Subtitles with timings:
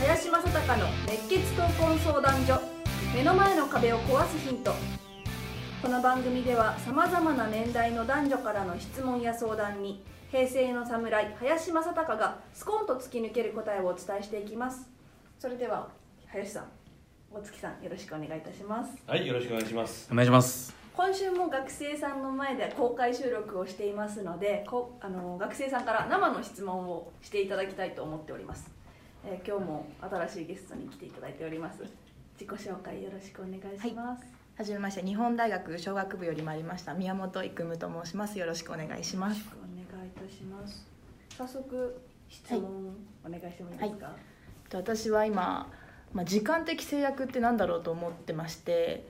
[0.00, 2.60] 林正孝の熱血闘魂相談所。
[3.12, 4.72] 目の前の壁を壊すヒント。
[5.82, 10.00] この番組ではさまざまな年代の男女からの質問や相談に
[10.30, 14.88] 平成の侍林正孝がスコンと突き抜ける答えをお伝えしていきます。
[15.36, 15.88] それでは
[16.28, 16.66] 林さん
[17.32, 18.92] 大月さんよろしくお願いいたします。
[19.04, 20.08] はいよろしくお願いします。
[20.12, 20.76] お願いします。
[20.94, 28.70] 今週も学生さんの前で公開収録をしていますのでこあの学生さんから生の質問をしていただきたいと思っております、
[29.30, 31.82] えー今日も新しいゲストに来ていただいております。
[32.40, 34.24] 自己紹介よろしくお願いします、
[34.56, 38.38] はじめまして日本大学商学部より参りました宮本育夢と申します。
[38.38, 39.40] よろしくお願いします。
[39.40, 40.86] よろしくお願いいたします。
[41.36, 42.62] 早速質問
[43.22, 44.16] お願いしてもいいですか、
[44.70, 45.70] と私は今、
[46.14, 49.06] まあ、時間的制約って何だろうと思ってまして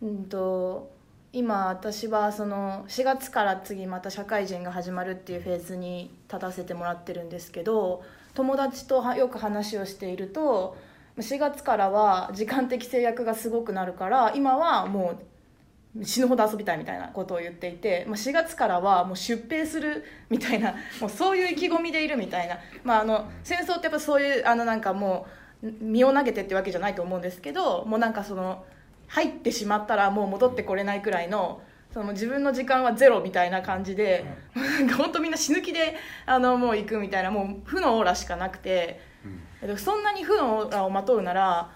[0.00, 0.90] うんと
[1.34, 8.02] 今私はその4月から次また社会人が始まるっていうフェーズに立たせてもらってるんですけど
[8.34, 10.76] 友達とはよく話をしていると
[11.18, 15.20] 4月からは時間的制約がすごくなるから今はも
[15.96, 25.26] う死ぬほど遊びたいみたいなことを言っていて、まあ、4月からはもう出兵するみたいなもうそういう意気込みでいるみたいな、まあ、あの戦争ってやっぱそういうあのなんかも
[25.62, 28.64] う身を投げてってわけじゃないと思うんですけどもうなんかその
[29.06, 31.62] 入ってしまったらもう戻ってこれないくらいの
[31.94, 35.94] その自分の時間はゼロみたいな感じで、なんか本当みんな死ぬ気で
[36.26, 39.00] あのもう行くみたいなもう負のオーラしかなくて、
[39.76, 41.70] そんなに負のオーラをまとうなら、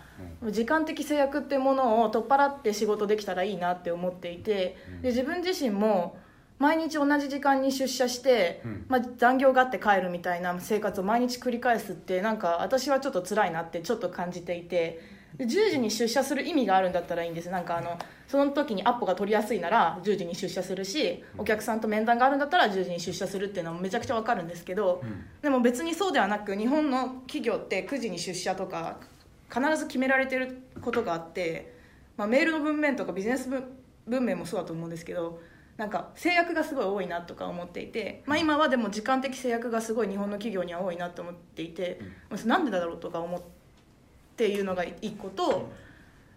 [0.51, 6.19] 時間的制約ってものを取っ払って仕事できたらいいなって思っていて、で自分自身も
[6.59, 14.99] 毎日同じ時間に出社して、まあ、残業があって帰るみたいな生活を毎日繰り返すってなんか私はちょっと辛いなってちょっと感じていてで
[15.39, 17.49] 10時に出社する意味があるんだったらいいんです。
[17.51, 25.03] なんかあのその時にアポが取りやすいなら10時に出社するしお客さんと面談があるんだったら10時に出社するっていうのもめちゃくちゃわかるんですけど、
[25.41, 28.99] でも別にそうではなく日本の企業って9時に出社とか
[29.49, 31.75] 必ず決められてることがあって、
[32.17, 33.65] まあ、メールの文面とかビジネス文
[34.07, 35.41] 文面もそうだと思うんですけど
[35.77, 42.01] なんか制約がすごい多いなとか思っていて、まあ、今はでも時間的制約がすごい日本の企業には多いなと思っていて、
[42.47, 43.58] なんでだろうとか思って
[44.47, 45.71] いうのが一個と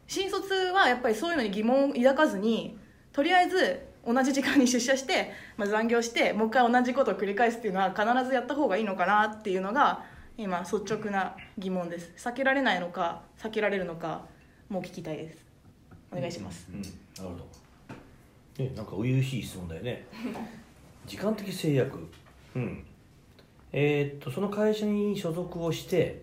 [0.07, 2.77] 新卒はやっぱりそういうのに疑問を抱かずに
[3.13, 10.03] とりあえず同じ時間に出社して、まあ、残業してもう一回同じことを繰り返すっていうのは必ずやった方がいいのかなっていうのが
[10.37, 14.25] 今率直な疑問です避けられないのか避けられるのか
[14.69, 15.45] もう聞きたいです
[16.11, 17.61] お願いします、うん、なるほど。
[18.57, 20.05] ね、なんか初々しい質問だよね。
[21.05, 21.97] 時間的制約。
[22.55, 22.83] うん。
[23.71, 26.21] えーっと、その会社に所属をして、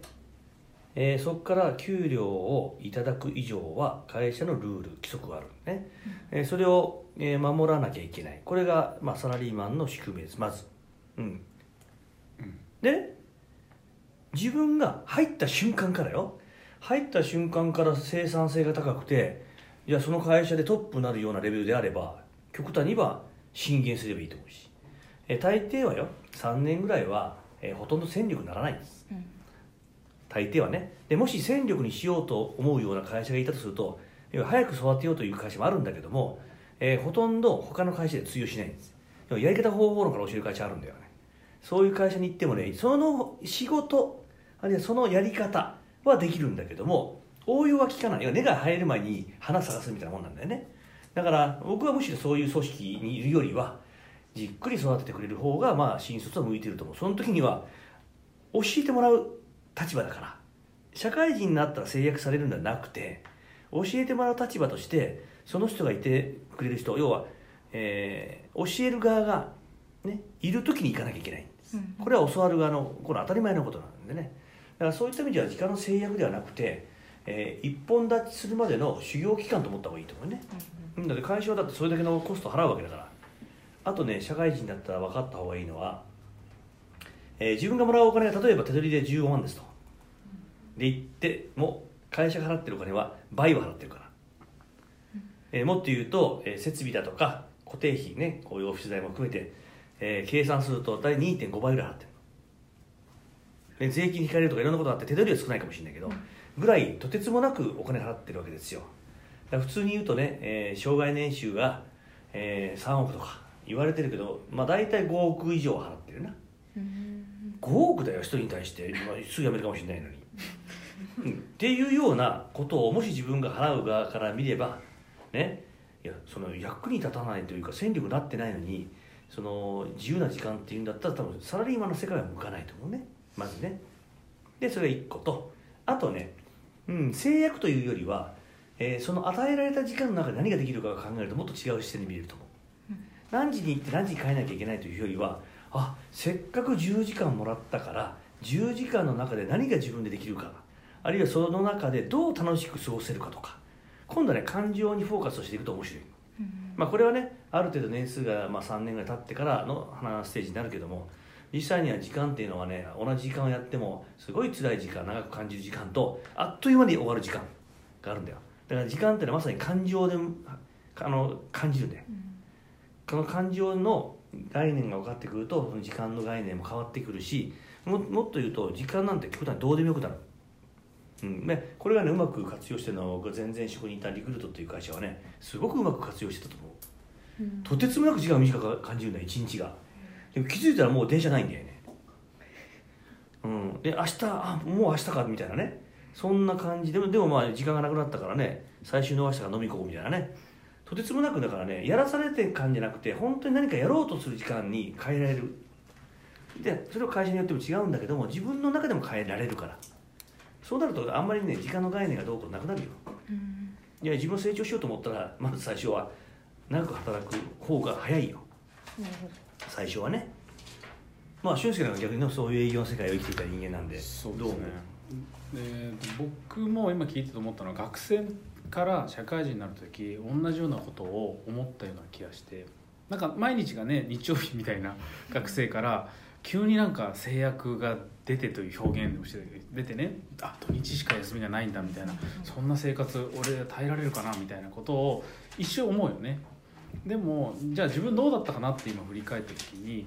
[1.00, 5.88] えーそこから給料をいただく以上は会社のルール、規則があるね。
[6.32, 8.42] えーそれを、えー守らなきゃいけない。
[8.44, 10.64] これが、まあ、サラリーマンの宿命です、まず。
[11.16, 11.41] うん。
[12.82, 13.16] で、
[14.34, 16.41] 自分が入った瞬間からよ
[16.81, 19.42] 入った瞬間から生産性が高くて
[19.86, 22.16] いやその会社でトップになるようなレベルであれば
[22.53, 23.22] 極端には
[23.53, 24.69] 進言すればいいと思うし
[25.28, 29.06] え大抵はよ3年ぐらいは、えほとんど戦力にならないんです、
[30.28, 30.93] 大抵はね。
[31.09, 33.99] でもし戦力にしようと思うような会社がいたとすると
[34.44, 36.39] 早く育てようという会社もあるんだけども、
[36.81, 38.94] えーほとんど他の会社で通用しないんです。
[39.31, 41.00] 要はやり方方法論から教える会社あるんだよね。
[41.62, 44.25] そういう会社に行ってもねその仕事
[44.61, 48.22] あるいはそのやり方はできるんだけども応用は効かない。
[48.22, 50.69] 要は根が生える前に花探すみたいなもんなんだよね。
[51.15, 53.81] だから僕はむしろそういう組織にいるよりは
[54.34, 56.97] じっくり育ててくれる方がまあ新卒は向いてると思う。
[56.97, 57.65] その時には
[58.53, 59.38] 教えてもらう
[59.78, 60.39] 立場だから。
[60.95, 63.22] 社会人になったら制約されるんじゃなくて
[63.71, 67.25] 教えてもらう立場としてその人がいてくれる人要は、
[67.72, 69.53] えー教える側が、
[70.03, 74.33] ね、いる時に行かなきゃいけないんです、これは教わる側のこれ当たり前のことなんでね。
[74.78, 76.89] だからそういった意味では時間の制約ではなくて、
[77.24, 80.41] えー一本立ちするまでの修行期間と思った方がいいと思うね、
[80.97, 83.09] うん、だって会社はだってそれだけのコスト払うわけだから。
[83.84, 86.03] あとね社会人だったら分かった方がいいのは、
[87.39, 89.67] えー自分がもらうお金が例えば手取りで15万ですと
[90.78, 94.03] で言っても会社が払ってるお金は倍は払ってるから、
[95.53, 99.53] えーもっと言うと、えー設備だとか固定費ねこういうオフィス代も含めて、
[100.01, 102.09] えー計算すると大体2.5倍ぐらい払ってる
[103.78, 106.10] ね、税金引かれるとかいろんなことあって手取りは少ないかもしれないけど、
[106.59, 108.83] ぐらいとてつもなくお金払ってるわけですよ。
[109.51, 111.83] 普通に言うとね、えー、障害年収が、
[112.33, 116.34] えー、3億とか言われてるけど、まあ、大体5億以上払ってるな、
[117.63, 120.22] 5億だよ1人に対して、まあ、すぐ辞めるかもしれないのに、うん
[121.18, 124.78] っていうようなことをもし自分が払う側から見れば
[125.32, 125.65] ね
[126.04, 128.88] いやその役に立たないというか戦力になってないのに
[129.28, 133.06] その自由な時間っていうんだったら多分サラリーマンの世界は向かないと思うね。
[133.36, 133.78] まずね。
[134.59, 135.53] でそれが1個と。
[135.86, 136.34] あとね、
[136.88, 138.32] うん、制約というよりは、
[138.78, 142.94] えーその与えられた時間の中で何ができるかを考えるともっと違う視点で見れると思う、
[143.30, 145.41] 何時に行って何時に帰らなきゃいけないというよりは
[145.71, 150.53] あせっかく10時間もらったから10時間の中で何が自分でできるか
[151.03, 153.56] あるいはその中でどう楽しく過ごせるかとか
[154.06, 156.03] 今度はね感情にフォーカスをしていくと面白い、
[156.77, 161.09] まあ、これはねある程度年数がまあ3年ぐらい経ってからの花ステージになるけども
[161.53, 167.42] 実際には時間っていうのはね同じ時間をやってもすごい辛い時間長く感じる時間とあっという間に終わる時間
[168.03, 168.39] があるんだよ。
[168.68, 170.15] だから時間っていうのはまさに感情で
[170.97, 172.03] あの感じるんだよ、
[173.09, 174.15] この感情の
[174.53, 177.53] 概念が分かってくると時間の概念も変わってくるし
[177.86, 180.15] ももっと言うと時間なんて極端にどうでもよくなる、
[181.22, 181.47] うん。
[181.47, 189.74] ね、これがねうまく活用してるのは僕が全然職にいたリクルートっていう会社はねすごくうまく活用してたと思う、とてつもなく時間が短く感じるんだよ一日が。
[190.34, 191.82] でも気づいたらもう電車ないんだよね。
[193.44, 193.82] うん。
[193.82, 195.80] で明日あもう明日かみたいなね。
[196.15, 196.92] そんな感じ。
[196.92, 200.34] でもでもまあ時間がなくなったからね最終の明日が飲み行こうみたいなね。
[200.84, 205.54] とてつもなくだからねやらされてる感じじゃなくて本当に何かやろうとする時間に変えられる。
[206.62, 209.76] でそれは会社によっても違うんだけども自分の中でも変えられるから
[210.68, 212.88] そうなるとあんまりね時間の概念がどうこうなくなるよ。
[214.03, 216.10] いや自分を成長しようと思ったらまず最初は
[216.68, 218.38] 長く働く方が早いよ。
[219.66, 220.28] 最初はね。
[221.42, 224.68] まあ俊介なんか逆にねそういう営業の世界を生きていた人間なんでどう思そうですね。
[225.54, 228.26] で僕も今聞いてて思ったのは学生
[228.71, 232.66] から社会人になる時同じようなことを思ったような気がして
[233.09, 234.94] なんか毎日がね日曜日みたいな
[235.30, 236.10] 学生から
[236.42, 239.38] 急になんか制約が出てという表現をして
[239.72, 240.18] 出てね。
[240.42, 242.12] あ土日しか休みがないんだみたいな。
[242.44, 245.24] そんな生活俺耐えられるかなみたいなことを
[245.56, 246.38] 一瞬思うよね。
[247.06, 250.06] でもじゃあ自分どうだったかなって今振り返った時に、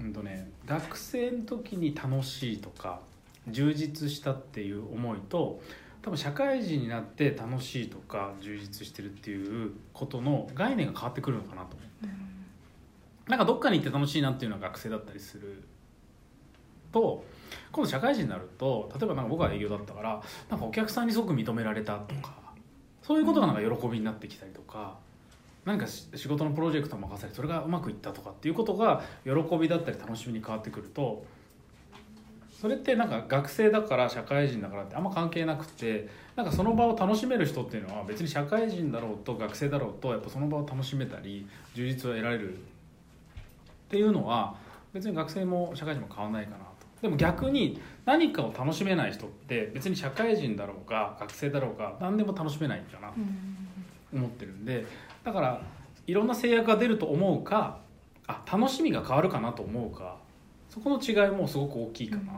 [0.00, 3.00] うんとね、学生の時に楽しいとか
[3.48, 5.60] 充実したっていう思いと
[6.02, 12.15] 多分社会人になって楽しいとか充実してるっていうことの概念が変わってくるのかなと思って、
[13.28, 15.62] なんかどっかに行って楽しいなっていうのは学生だったりする
[16.92, 17.24] と
[17.72, 22.34] 今度社会人になると例えばなんか僕は営業だったからなんかお客さんにすごく認められたとか
[23.02, 25.04] そういうことがなんか喜びになってきたりとか。
[25.66, 31.26] 何か仕事のプロジェクトを任されそれがうまくいったとかっていうことが喜びだったり楽しみに変わってくると
[32.52, 42.58] それってなんか学生だから社会人だからってあんま関係なくてなんかその場を楽しめる人っていうのは別に社会人だろうと学生だろうとやっぱその場を楽しめたり充実を得られる
[43.86, 44.56] っていうのは
[44.92, 46.64] 別に学生も社会人も変わらないかなと。
[47.02, 53.08] でも逆に何かを楽しめない人って別に社会人だろうが学生だろうが何でも楽しめないんだな。
[53.08, 53.14] と
[54.12, 54.86] 思ってるんで
[55.24, 55.62] だから
[56.06, 57.80] いろんな制約が出ると思うか
[58.26, 60.16] あ楽しみが変わるかなと思うか
[60.68, 62.32] そこの違いもすごく大きいかな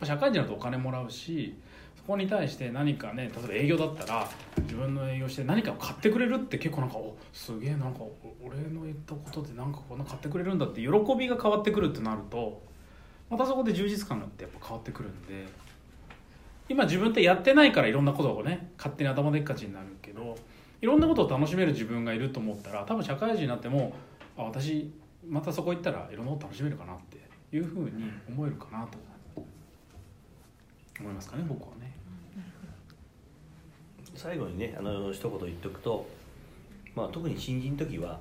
[0.00, 1.67] と、社会人だとお金もらうしそ
[2.08, 4.30] こに対して何かね例えば営業だったら
[4.62, 8.00] 自分の営業して何かを買ってくれるって結構なんかおすげえなんか
[8.42, 10.88] 俺の言ったことでなんかこんな買ってくれるんだって喜
[11.18, 12.62] びが変わってくるってなると
[13.28, 15.46] またそこで充実感がってやっぱ変わってくるんで
[16.70, 20.34] 今自分ってやってないからいろんなことをね勝手に頭でっかちになるけど
[20.80, 23.92] いろんなことを楽しめる自分がいると思ったら多分社会人になっても
[24.38, 24.90] あ私
[25.28, 27.18] またそこ行ったらいろんなこと楽しめるかなって
[27.54, 28.96] いうふうに思えるかなと
[31.00, 31.97] 思いますかね僕はね。
[34.18, 36.04] 最後にねあの一言言っておくと、
[36.96, 38.18] まあ、特に新人の時は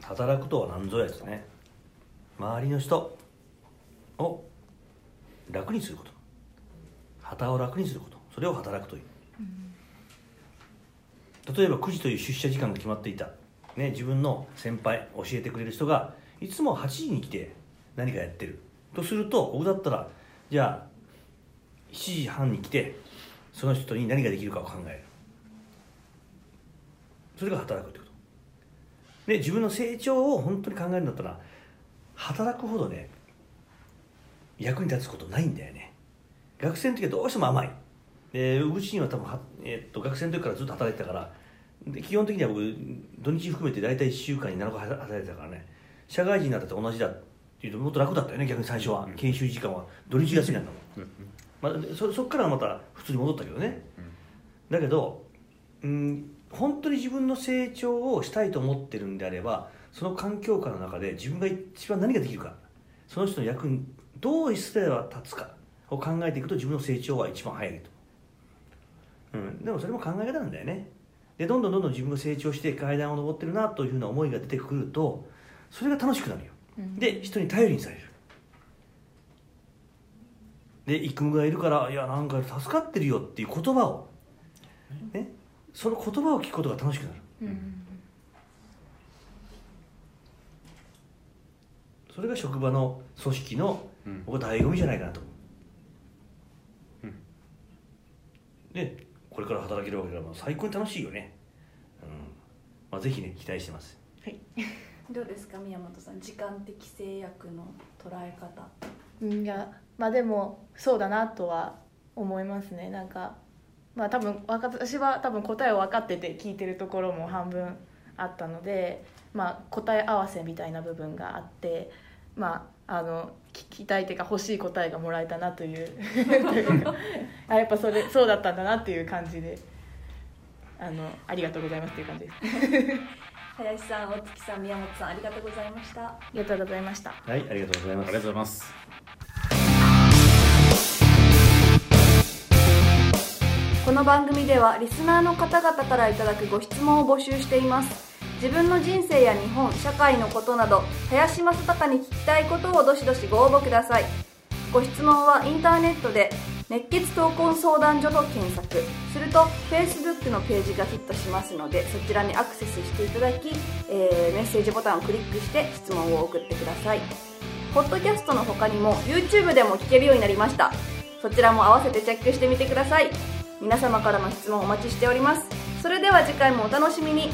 [0.00, 1.44] 働くとは何ぞやですね。
[2.38, 3.18] 周りの人
[4.18, 4.44] を
[5.50, 6.12] 楽にすること。
[7.22, 8.18] 旗を楽にすること。
[8.32, 9.02] それを働くという、
[11.56, 13.30] 例えば9時という出社時間が決まっていた、
[13.76, 17.52] ね、自分の先輩教えてくれる人がいつも8時に来て
[17.96, 18.60] 何かやってる。
[18.94, 20.08] とすると僕だったら
[20.50, 20.86] じゃあ
[21.92, 22.94] 7時半に来て
[23.52, 25.05] その人に何ができるかを考える。
[27.36, 28.10] それが働くってこと。
[29.26, 31.38] で自分の成長を本当に考えるんだったら
[32.14, 33.10] 働くほどね
[34.58, 35.92] 役に立つことないんだよね。
[36.58, 37.70] 学生の時はどうしても甘い。
[38.32, 41.32] でうちには多分は、えっと学生の時からずっと働いてたから
[41.86, 42.60] で基本的には僕
[43.20, 45.66] 土日含めて大体1週間に7日働いてたからね。
[46.08, 47.22] 社会人になったって同じだっ
[47.60, 49.84] ていうともっと楽だったよね逆に最初は、研修時間は。
[50.08, 51.08] 土日休みなんだもん、
[51.60, 53.82] まあ、でそそっからはまた普通に戻ったけどね、
[54.70, 55.24] だけど
[55.82, 62.54] うん本当に自分の成長をしたいと思ってるんであればその環境下の中で自分が一番何ができるか
[63.08, 63.84] その人の役に
[64.20, 65.50] どうすれば立つか
[65.88, 67.90] を考えていくと自分の成長は一番早いと、
[69.34, 70.88] うん、でもそれも考え方なんだよね。
[71.38, 75.26] でどんどんどんどん自分が成長して階段を上ってるなというふうな思いが出てくると
[75.70, 76.52] それが楽しくなるよ、
[76.98, 78.02] で人に頼りにされる。
[80.86, 84.08] で育務がいるからいやなんか助かってるよっていう言葉を
[85.12, 85.32] ね
[85.76, 87.14] その言葉を聞くことが楽しくなる。
[87.42, 87.82] うん
[92.14, 94.22] それが職場の組織のうん。
[94.24, 95.28] 僕は醍醐味じゃないかなと思
[97.02, 97.14] う、うん。
[98.72, 101.36] でこれから働けるわけだから最高に楽しいよね、
[102.02, 102.08] うん。
[102.90, 103.98] まあ、ぜひね期待してます。
[104.24, 104.40] はい。
[105.12, 107.66] どうですか宮本さん時間的制約の
[108.02, 108.66] 捉え方。
[109.22, 111.78] いやまあでもそうだなとは
[112.14, 112.88] 思いますね。
[112.88, 113.36] なんか
[113.96, 117.76] まあ多分私は多分答えを分かってて聞いてるところも半分
[118.16, 121.90] あったのでまあ答え合わせみたいな部分があって
[122.36, 126.20] まああの聞きたいというか欲しい答えがもらえたなというと
[126.54, 126.94] いうか
[127.48, 129.58] あやっぱそれそうだったんだなっていう感じで
[130.78, 132.36] あのありがとうございますっていう感じです。
[133.56, 136.02] 林さん大月さん宮本さんありがとうございました。
[136.04, 137.10] ありがとうございました。
[137.10, 138.08] はいありがとうございます。
[138.08, 139.25] ありがとうございます
[143.86, 148.18] この番組ではリスナーの方々からいただくご質問を募集しています。
[148.42, 154.04] 自分の人生や日本社会のことなど林正孝に聞きたいことをどしどしご応募ください。
[154.72, 156.30] ご質問はインターネットで
[156.68, 158.82] 熱血闘魂相談所と検索。
[159.12, 163.52] すると Facebook のページがヒットしますのでそちらにアクセスしていただき、
[163.88, 167.00] えーメッセージボタンをクリックして質問を送ってください。
[167.72, 170.72] ポッドキャストの他にも YouTube でも聞けるようになりました。
[171.22, 173.10] そちらも合わせてチェックしてみてください。
[173.60, 175.46] 皆様からの質問お待ちしております。
[175.80, 177.30] それでは次回もお楽しみに。